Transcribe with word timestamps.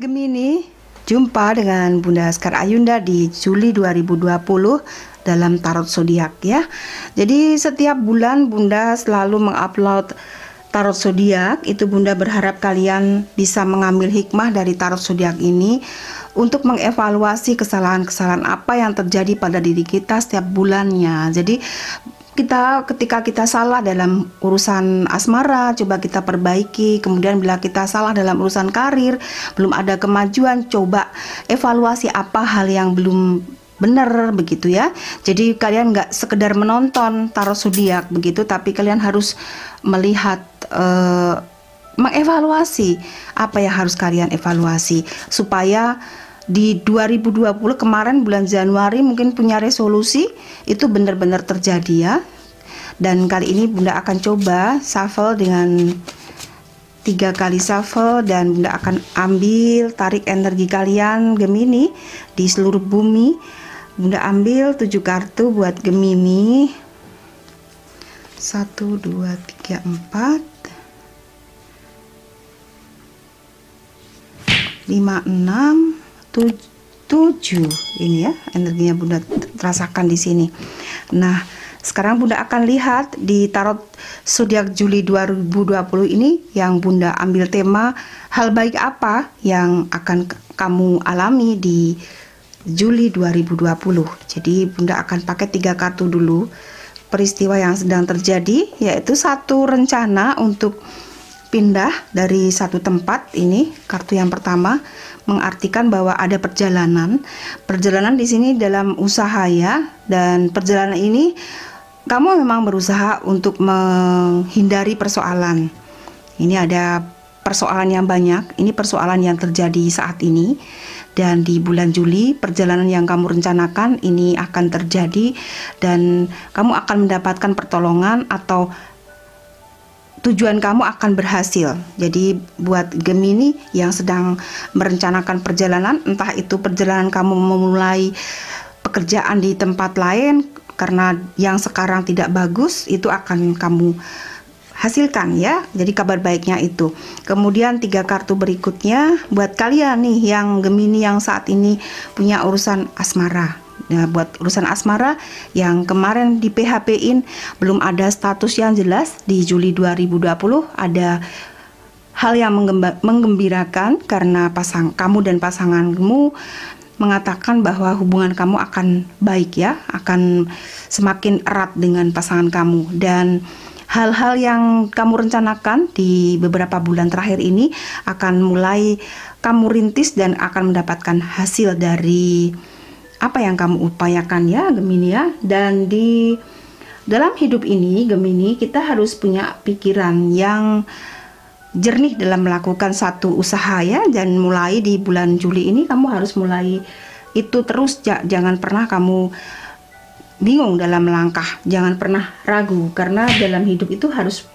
Gemini, 0.00 0.64
jumpa 1.04 1.60
dengan 1.60 2.00
Bunda 2.00 2.32
Askar 2.32 2.56
Ayunda 2.56 3.04
di 3.04 3.28
Juli 3.28 3.68
2020 3.68 4.32
dalam 5.28 5.60
tarot 5.60 5.84
zodiak 5.84 6.40
ya. 6.40 6.64
Jadi 7.12 7.60
setiap 7.60 8.00
bulan 8.00 8.48
Bunda 8.48 8.96
selalu 8.96 9.52
mengupload 9.52 10.16
tarot 10.72 10.96
zodiak. 10.96 11.60
Itu 11.68 11.84
Bunda 11.84 12.16
berharap 12.16 12.64
kalian 12.64 13.28
bisa 13.36 13.60
mengambil 13.68 14.08
hikmah 14.08 14.48
dari 14.56 14.72
tarot 14.72 15.04
zodiak 15.04 15.36
ini 15.36 15.84
untuk 16.32 16.64
mengevaluasi 16.64 17.60
kesalahan-kesalahan 17.60 18.48
apa 18.48 18.80
yang 18.80 18.96
terjadi 18.96 19.36
pada 19.36 19.60
diri 19.60 19.84
kita 19.84 20.16
setiap 20.16 20.48
bulannya. 20.48 21.28
Jadi 21.28 21.60
kita 22.40 22.88
ketika 22.88 23.20
kita 23.20 23.44
salah 23.44 23.84
dalam 23.84 24.24
urusan 24.40 25.04
asmara 25.12 25.76
coba 25.76 26.00
kita 26.00 26.24
perbaiki. 26.24 27.04
Kemudian 27.04 27.36
bila 27.36 27.60
kita 27.60 27.84
salah 27.84 28.16
dalam 28.16 28.40
urusan 28.40 28.72
karir 28.72 29.20
belum 29.60 29.76
ada 29.76 30.00
kemajuan 30.00 30.64
coba 30.72 31.12
evaluasi 31.52 32.08
apa 32.08 32.40
hal 32.40 32.72
yang 32.72 32.96
belum 32.96 33.44
benar 33.76 34.32
begitu 34.32 34.72
ya. 34.72 34.88
Jadi 35.20 35.60
kalian 35.60 35.92
nggak 35.92 36.16
sekedar 36.16 36.56
menonton 36.56 37.28
tarot 37.28 37.56
zodiak 37.56 38.08
begitu 38.08 38.48
tapi 38.48 38.72
kalian 38.72 39.04
harus 39.04 39.36
melihat 39.84 40.40
uh, 40.72 41.44
mengevaluasi 42.00 42.96
apa 43.36 43.60
yang 43.60 43.76
harus 43.76 43.92
kalian 43.92 44.32
evaluasi 44.32 45.04
supaya 45.28 46.00
di 46.50 46.82
2020 46.82 47.46
kemarin 47.78 48.26
bulan 48.26 48.42
Januari 48.42 48.98
mungkin 49.06 49.38
punya 49.38 49.62
resolusi 49.62 50.26
itu 50.66 50.90
benar-benar 50.90 51.46
terjadi 51.46 51.94
ya. 51.94 52.14
Dan 52.98 53.30
kali 53.30 53.54
ini 53.54 53.70
bunda 53.70 53.94
akan 54.02 54.18
coba 54.18 54.82
shuffle 54.82 55.38
dengan 55.38 55.94
tiga 57.06 57.30
kali 57.30 57.62
shuffle 57.62 58.26
dan 58.26 58.58
bunda 58.58 58.74
akan 58.76 58.98
ambil 59.14 59.94
tarik 59.94 60.26
energi 60.26 60.66
kalian 60.66 61.38
Gemini 61.38 61.94
di 62.34 62.44
seluruh 62.50 62.82
bumi. 62.82 63.38
Bunda 63.94 64.18
ambil 64.26 64.74
tujuh 64.74 65.06
kartu 65.06 65.54
buat 65.54 65.78
Gemini. 65.78 66.74
Satu 68.34 68.98
dua 68.98 69.38
tiga 69.38 69.86
empat. 69.86 70.42
Lima 74.90 75.22
enam 75.22 75.99
tujuh. 76.32 77.66
Ini 77.98 78.18
ya 78.30 78.32
energinya 78.54 78.94
bunda 78.94 79.18
terasakan 79.58 80.06
di 80.06 80.18
sini. 80.18 80.46
Nah 81.14 81.42
sekarang 81.80 82.20
bunda 82.20 82.36
akan 82.38 82.68
lihat 82.68 83.16
di 83.16 83.48
tarot 83.48 83.80
zodiak 84.28 84.76
Juli 84.76 85.00
2020 85.00 85.48
ini 86.12 86.44
yang 86.52 86.76
bunda 86.76 87.16
ambil 87.16 87.48
tema 87.48 87.96
hal 88.28 88.52
baik 88.52 88.76
apa 88.76 89.32
yang 89.40 89.88
akan 89.88 90.28
kamu 90.60 91.00
alami 91.08 91.56
di 91.56 91.96
Juli 92.68 93.08
2020 93.08 93.64
jadi 94.28 94.68
bunda 94.68 95.00
akan 95.00 95.24
pakai 95.24 95.48
tiga 95.48 95.74
kartu 95.74 96.06
dulu. 96.06 96.46
Peristiwa 97.10 97.58
yang 97.58 97.74
sedang 97.74 98.06
terjadi 98.06 98.70
yaitu 98.78 99.18
satu 99.18 99.66
rencana 99.66 100.38
untuk 100.38 100.78
pindah 101.50 101.90
dari 102.14 102.48
satu 102.48 102.78
tempat 102.78 103.34
ini 103.34 103.74
kartu 103.90 104.14
yang 104.14 104.30
pertama 104.30 104.78
mengartikan 105.26 105.90
bahwa 105.90 106.14
ada 106.14 106.38
perjalanan. 106.38 107.20
Perjalanan 107.66 108.14
di 108.14 108.24
sini 108.24 108.54
dalam 108.56 108.94
usaha 108.96 109.50
ya 109.50 109.90
dan 110.06 110.48
perjalanan 110.54 110.96
ini 110.96 111.34
kamu 112.06 112.42
memang 112.42 112.64
berusaha 112.64 113.20
untuk 113.26 113.58
menghindari 113.58 114.94
persoalan. 114.94 115.68
Ini 116.40 116.54
ada 116.64 117.04
persoalan 117.44 117.90
yang 117.92 118.06
banyak 118.06 118.56
ini 118.62 118.70
persoalan 118.70 119.20
yang 119.20 119.36
terjadi 119.36 119.84
saat 119.90 120.22
ini. 120.22 120.56
Dan 121.10 121.42
di 121.42 121.58
bulan 121.58 121.90
Juli 121.90 122.38
perjalanan 122.38 122.86
yang 122.86 123.02
kamu 123.02 123.34
rencanakan 123.34 123.98
ini 124.06 124.38
akan 124.38 124.70
terjadi 124.70 125.34
dan 125.82 126.30
kamu 126.54 126.70
akan 126.86 126.96
mendapatkan 127.04 127.52
pertolongan 127.58 128.30
atau 128.30 128.70
tujuan 130.20 130.60
kamu 130.60 130.84
akan 130.84 131.16
berhasil. 131.16 131.76
Jadi 131.96 132.36
buat 132.60 132.92
Gemini 132.92 133.56
yang 133.72 133.92
sedang 133.92 134.36
merencanakan 134.76 135.40
perjalanan, 135.40 136.00
entah 136.04 136.32
itu 136.36 136.60
perjalanan 136.60 137.08
kamu 137.08 137.32
memulai 137.32 138.12
pekerjaan 138.84 139.40
di 139.40 139.56
tempat 139.56 139.96
lain 139.96 140.44
karena 140.76 141.12
yang 141.36 141.60
sekarang 141.60 142.08
tidak 142.08 142.32
bagus, 142.32 142.88
itu 142.88 143.12
akan 143.12 143.52
kamu 143.56 143.92
hasilkan 144.80 145.36
ya. 145.36 145.60
Jadi 145.76 145.92
kabar 145.92 146.16
baiknya 146.24 146.56
itu. 146.56 146.96
Kemudian 147.28 147.84
tiga 147.84 148.00
kartu 148.08 148.32
berikutnya 148.32 149.20
buat 149.28 149.52
kalian 149.52 150.00
nih 150.00 150.32
yang 150.36 150.64
Gemini 150.64 151.04
yang 151.04 151.20
saat 151.20 151.52
ini 151.52 151.76
punya 152.16 152.40
urusan 152.48 152.88
asmara. 152.96 153.69
Nah, 153.88 154.04
buat 154.10 154.36
urusan 154.42 154.68
asmara 154.68 155.16
yang 155.56 155.88
kemarin 155.88 156.42
di 156.42 156.52
PHP-in 156.52 157.24
belum 157.56 157.80
ada 157.80 158.10
status 158.12 158.60
yang 158.60 158.76
jelas. 158.76 159.24
Di 159.24 159.40
Juli 159.46 159.72
2020 159.72 160.20
ada 160.76 161.24
hal 162.20 162.32
yang 162.36 162.52
menggembirakan 163.00 164.04
karena 164.04 164.52
pasang 164.52 164.92
kamu 164.92 165.24
dan 165.24 165.36
pasanganmu 165.40 166.36
mengatakan 167.00 167.64
bahwa 167.64 167.96
hubungan 167.96 168.36
kamu 168.36 168.60
akan 168.60 169.08
baik 169.24 169.56
ya, 169.56 169.80
akan 169.88 170.44
semakin 170.92 171.40
erat 171.48 171.72
dengan 171.72 172.12
pasangan 172.12 172.52
kamu. 172.52 172.92
Dan 173.00 173.40
hal-hal 173.88 174.36
yang 174.36 174.62
kamu 174.92 175.26
rencanakan 175.26 175.88
di 175.96 176.36
beberapa 176.36 176.76
bulan 176.78 177.08
terakhir 177.08 177.40
ini 177.40 177.72
akan 178.04 178.44
mulai 178.44 179.00
kamu 179.40 179.66
rintis 179.72 180.12
dan 180.12 180.36
akan 180.36 180.70
mendapatkan 180.70 181.18
hasil 181.24 181.80
dari 181.80 182.52
apa 183.20 183.44
yang 183.44 183.54
kamu 183.54 183.92
upayakan 183.92 184.48
ya 184.48 184.72
Gemini 184.72 185.08
ya. 185.12 185.28
Dan 185.44 185.86
di 185.86 186.34
dalam 187.04 187.36
hidup 187.36 187.68
ini 187.68 188.08
Gemini 188.08 188.56
kita 188.56 188.80
harus 188.80 189.12
punya 189.12 189.60
pikiran 189.60 190.32
yang 190.32 190.88
jernih 191.76 192.18
dalam 192.18 192.42
melakukan 192.42 192.96
satu 192.96 193.36
usaha 193.36 193.84
ya. 193.84 194.08
Dan 194.08 194.40
mulai 194.40 194.80
di 194.80 194.96
bulan 194.96 195.36
Juli 195.36 195.68
ini 195.68 195.84
kamu 195.84 196.06
harus 196.08 196.32
mulai 196.40 196.80
itu 197.36 197.58
terus. 197.62 198.00
Jangan 198.02 198.56
pernah 198.56 198.88
kamu 198.88 199.30
bingung 200.40 200.80
dalam 200.80 201.04
langkah. 201.04 201.60
Jangan 201.68 202.00
pernah 202.00 202.32
ragu 202.48 202.88
karena 202.96 203.28
dalam 203.36 203.68
hidup 203.68 203.92
itu 203.92 204.08
harus 204.08 204.48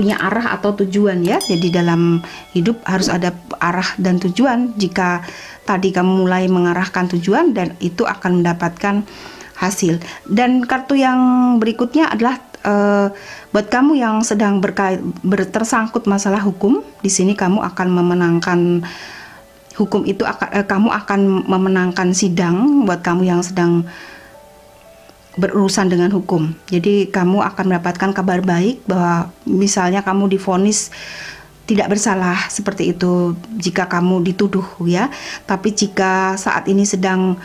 punya 0.00 0.16
arah 0.16 0.56
atau 0.56 0.72
tujuan 0.80 1.20
ya. 1.20 1.36
Jadi 1.36 1.68
dalam 1.68 2.24
hidup 2.56 2.80
harus 2.88 3.12
ada 3.12 3.36
arah 3.60 3.92
dan 4.00 4.16
tujuan. 4.16 4.72
Jika 4.80 5.20
tadi 5.68 5.92
kamu 5.92 6.24
mulai 6.24 6.48
mengarahkan 6.48 7.12
tujuan 7.12 7.52
dan 7.52 7.76
itu 7.84 8.08
akan 8.08 8.40
mendapatkan 8.40 9.04
hasil. 9.60 10.00
Dan 10.24 10.64
kartu 10.64 10.96
yang 10.96 11.20
berikutnya 11.60 12.08
adalah 12.08 12.40
uh, 12.64 13.12
buat 13.52 13.68
kamu 13.68 14.00
yang 14.00 14.24
sedang 14.24 14.64
berkait 14.64 15.04
bertersangkut 15.20 16.08
masalah 16.08 16.40
hukum, 16.40 16.80
di 17.04 17.12
sini 17.12 17.36
kamu 17.36 17.60
akan 17.60 17.88
memenangkan 17.92 18.80
hukum 19.76 20.08
itu 20.08 20.24
akan 20.24 20.48
uh, 20.48 20.64
kamu 20.64 20.88
akan 20.96 21.20
memenangkan 21.44 22.08
sidang. 22.16 22.88
Buat 22.88 23.04
kamu 23.04 23.28
yang 23.28 23.44
sedang 23.44 23.84
berurusan 25.38 25.86
dengan 25.86 26.10
hukum. 26.10 26.50
Jadi 26.66 27.06
kamu 27.10 27.42
akan 27.42 27.64
mendapatkan 27.70 28.10
kabar 28.10 28.42
baik 28.42 28.82
bahwa 28.88 29.30
misalnya 29.46 30.02
kamu 30.02 30.26
difonis 30.26 30.90
tidak 31.70 31.94
bersalah 31.94 32.50
seperti 32.50 32.90
itu 32.90 33.38
jika 33.54 33.86
kamu 33.86 34.26
dituduh 34.26 34.66
ya. 34.82 35.06
Tapi 35.46 35.70
jika 35.70 36.34
saat 36.34 36.66
ini 36.66 36.82
sedang 36.82 37.38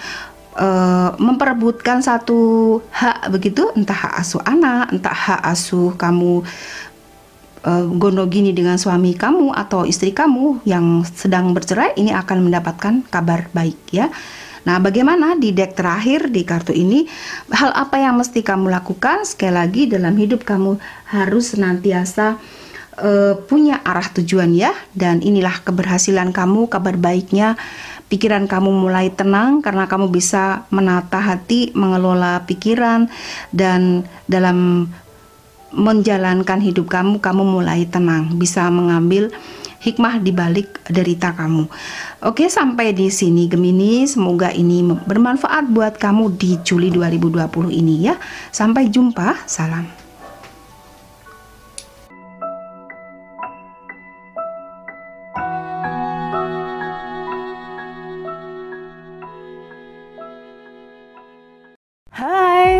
uh, 0.57 1.13
memperebutkan 1.21 2.01
satu 2.01 2.81
hak 2.89 3.29
begitu, 3.29 3.69
entah 3.77 3.93
hak 3.93 4.13
asuh 4.17 4.41
anak, 4.41 4.89
entah 4.89 5.13
hak 5.13 5.41
asuh 5.45 5.93
kamu 5.93 6.41
uh, 7.69 7.85
gono 8.01 8.25
gini 8.25 8.49
dengan 8.49 8.81
suami 8.81 9.13
kamu 9.13 9.53
atau 9.53 9.85
istri 9.85 10.09
kamu 10.09 10.65
yang 10.65 11.05
sedang 11.05 11.53
bercerai, 11.53 11.93
ini 12.01 12.09
akan 12.09 12.49
mendapatkan 12.49 13.05
kabar 13.13 13.45
baik 13.53 13.77
ya. 13.93 14.09
Nah, 14.65 14.81
bagaimana 14.81 15.37
di 15.37 15.53
deck 15.53 15.77
terakhir 15.77 16.33
di 16.33 16.41
kartu 16.41 16.73
ini? 16.73 17.05
Hal 17.53 17.71
apa 17.71 18.01
yang 18.01 18.17
mesti 18.17 18.41
kamu 18.41 18.73
lakukan? 18.73 19.21
Sekali 19.23 19.53
lagi, 19.53 19.85
dalam 19.85 20.17
hidup 20.17 20.41
kamu 20.41 20.81
harus 21.13 21.53
senantiasa 21.53 22.41
uh, 22.99 23.33
punya 23.45 23.79
arah 23.83 24.07
tujuan 24.11 24.51
ya 24.55 24.71
dan 24.95 25.19
inilah 25.19 25.63
keberhasilan 25.63 26.31
kamu 26.31 26.67
kabar 26.71 26.95
baiknya 26.95 27.59
pikiran 28.07 28.45
kamu 28.45 28.69
mulai 28.69 29.09
tenang 29.11 29.59
karena 29.65 29.89
kamu 29.89 30.13
bisa 30.13 30.69
menata 30.69 31.19
hati 31.19 31.73
mengelola 31.73 32.45
pikiran 32.45 33.09
dan 33.49 34.05
dalam 34.29 34.89
menjalankan 35.75 36.63
hidup 36.63 36.87
kamu 36.87 37.19
kamu 37.19 37.43
mulai 37.43 37.83
tenang 37.89 38.39
bisa 38.39 38.69
mengambil 38.71 39.33
hikmah 39.85 40.17
di 40.17 40.33
balik 40.33 40.81
derita 40.89 41.37
kamu. 41.37 41.69
Oke, 42.25 42.49
sampai 42.49 42.97
di 42.97 43.13
sini 43.13 43.45
Gemini, 43.45 44.09
semoga 44.09 44.49
ini 44.49 44.81
bermanfaat 44.81 45.69
buat 45.69 46.01
kamu 46.01 46.33
di 46.33 46.57
Juli 46.65 46.89
2020 46.89 47.69
ini 47.69 48.09
ya. 48.09 48.17
Sampai 48.49 48.89
jumpa, 48.89 49.45
salam. 49.45 50.04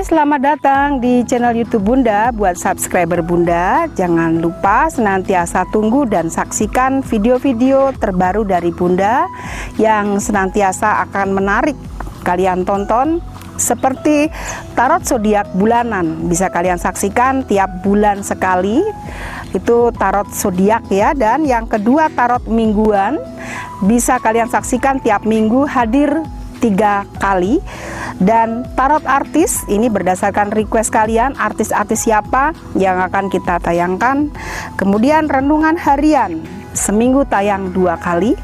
Selamat 0.06 0.38
datang 0.38 0.88
di 1.02 1.26
channel 1.26 1.58
YouTube 1.58 1.90
Bunda. 1.90 2.30
Buat 2.30 2.62
subscriber 2.62 3.26
Bunda, 3.26 3.90
jangan 3.98 4.38
lupa 4.38 4.86
senantiasa 4.86 5.66
tunggu 5.74 6.06
dan 6.06 6.30
saksikan 6.30 7.02
video-video 7.02 7.90
terbaru 7.98 8.46
dari 8.46 8.70
Bunda 8.70 9.26
yang 9.82 10.22
senantiasa 10.22 11.02
akan 11.10 11.34
menarik 11.34 11.74
kalian 12.22 12.70
tonton 12.70 13.18
seperti 13.58 14.30
tarot 14.78 15.02
zodiak 15.02 15.50
bulanan. 15.58 16.30
Bisa 16.30 16.54
kalian 16.54 16.78
saksikan 16.78 17.42
tiap 17.50 17.82
bulan 17.82 18.22
sekali. 18.22 18.86
Itu 19.58 19.90
tarot 19.90 20.30
zodiak 20.30 20.86
ya. 20.94 21.18
Dan 21.18 21.50
yang 21.50 21.66
kedua 21.66 22.14
tarot 22.14 22.46
mingguan. 22.46 23.18
Bisa 23.82 24.22
kalian 24.22 24.54
saksikan 24.54 25.02
tiap 25.02 25.26
minggu 25.26 25.66
hadir 25.66 26.22
tiga 26.62 27.10
kali 27.18 27.58
dan 28.24 28.64
tarot 28.80 29.04
artis 29.04 29.68
ini 29.68 29.92
berdasarkan 29.92 30.56
request 30.56 30.88
kalian 30.88 31.36
artis-artis 31.36 32.08
siapa 32.08 32.56
yang 32.80 33.04
akan 33.04 33.28
kita 33.28 33.60
tayangkan. 33.60 34.32
Kemudian 34.80 35.28
renungan 35.28 35.76
harian 35.76 36.40
seminggu 36.72 37.28
tayang 37.28 37.76
dua 37.76 38.00
kali 38.00 38.40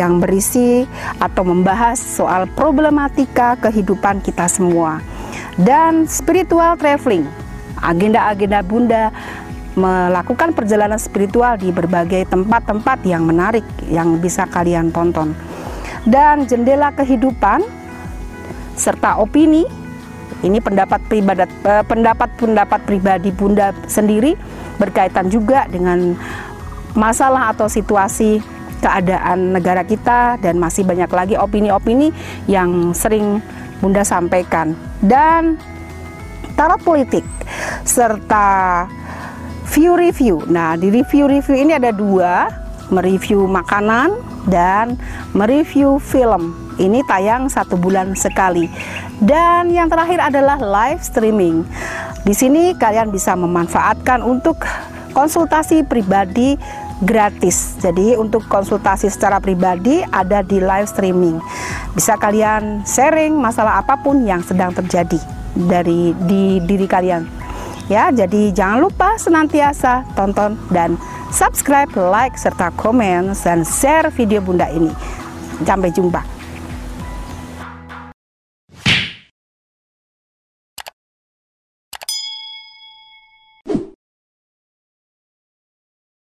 yang 0.00 0.20
berisi 0.20 0.88
atau 1.20 1.44
membahas 1.44 2.00
soal 2.00 2.48
problematika 2.56 3.60
kehidupan 3.60 4.24
kita 4.24 4.48
semua. 4.48 5.04
Dan 5.60 6.08
spiritual 6.08 6.80
traveling 6.80 7.28
agenda-agenda 7.80 8.60
bunda 8.64 9.04
melakukan 9.76 10.52
perjalanan 10.52 11.00
spiritual 11.00 11.56
di 11.60 11.72
berbagai 11.72 12.28
tempat-tempat 12.28 13.04
yang 13.04 13.24
menarik 13.24 13.64
yang 13.88 14.16
bisa 14.16 14.48
kalian 14.48 14.88
tonton. 14.88 15.36
Dan 16.08 16.48
jendela 16.48 16.96
kehidupan 16.96 17.60
serta 18.74 19.18
opini 19.18 19.66
ini 20.40 20.58
pendapat 20.62 21.04
pribadi 21.10 21.44
eh, 21.44 21.84
pendapat 21.84 22.28
pendapat 22.38 22.80
pribadi 22.86 23.30
bunda 23.34 23.76
sendiri 23.90 24.34
berkaitan 24.80 25.28
juga 25.28 25.68
dengan 25.68 26.16
masalah 26.96 27.52
atau 27.54 27.68
situasi 27.68 28.40
keadaan 28.80 29.52
negara 29.52 29.84
kita 29.84 30.40
dan 30.40 30.56
masih 30.56 30.88
banyak 30.88 31.10
lagi 31.12 31.34
opini-opini 31.36 32.10
yang 32.48 32.96
sering 32.96 33.44
Bunda 33.80 34.04
sampaikan 34.04 34.76
dan 35.00 35.56
tarot 36.52 36.80
politik 36.84 37.24
serta 37.88 38.84
view 39.72 39.96
review. 39.96 40.44
Nah, 40.52 40.76
di 40.76 40.92
review-review 40.92 41.56
ini 41.56 41.72
ada 41.72 41.88
dua, 41.88 42.52
mereview 42.92 43.48
makanan 43.48 44.20
dan 44.52 45.00
mereview 45.32 45.96
film. 45.96 46.52
Ini 46.80 47.04
tayang 47.04 47.52
satu 47.52 47.76
bulan 47.76 48.16
sekali. 48.16 48.72
Dan 49.20 49.68
yang 49.68 49.92
terakhir 49.92 50.16
adalah 50.32 50.56
live 50.56 51.04
streaming. 51.04 51.68
Di 52.24 52.32
sini 52.32 52.72
kalian 52.72 53.12
bisa 53.12 53.36
memanfaatkan 53.36 54.24
untuk 54.24 54.64
konsultasi 55.12 55.84
pribadi 55.84 56.56
gratis. 57.04 57.76
Jadi 57.80 58.16
untuk 58.16 58.48
konsultasi 58.48 59.12
secara 59.12 59.40
pribadi 59.44 60.00
ada 60.08 60.40
di 60.40 60.56
live 60.56 60.88
streaming. 60.88 61.36
Bisa 61.92 62.16
kalian 62.16 62.84
sharing 62.88 63.36
masalah 63.36 63.84
apa 63.84 64.00
pun 64.00 64.24
yang 64.24 64.40
sedang 64.40 64.72
terjadi 64.72 65.20
dari 65.52 66.16
di 66.24 66.64
diri 66.64 66.88
kalian. 66.88 67.28
Ya, 67.90 68.14
jadi 68.14 68.54
jangan 68.54 68.86
lupa 68.86 69.18
senantiasa 69.18 70.06
tonton 70.14 70.54
dan 70.70 70.94
subscribe, 71.34 71.90
like 71.98 72.38
serta 72.38 72.70
komen 72.78 73.34
dan 73.34 73.66
share 73.66 74.14
video 74.14 74.38
Bunda 74.38 74.70
ini. 74.70 74.94
Sampai 75.66 75.90
jumpa. 75.90 76.39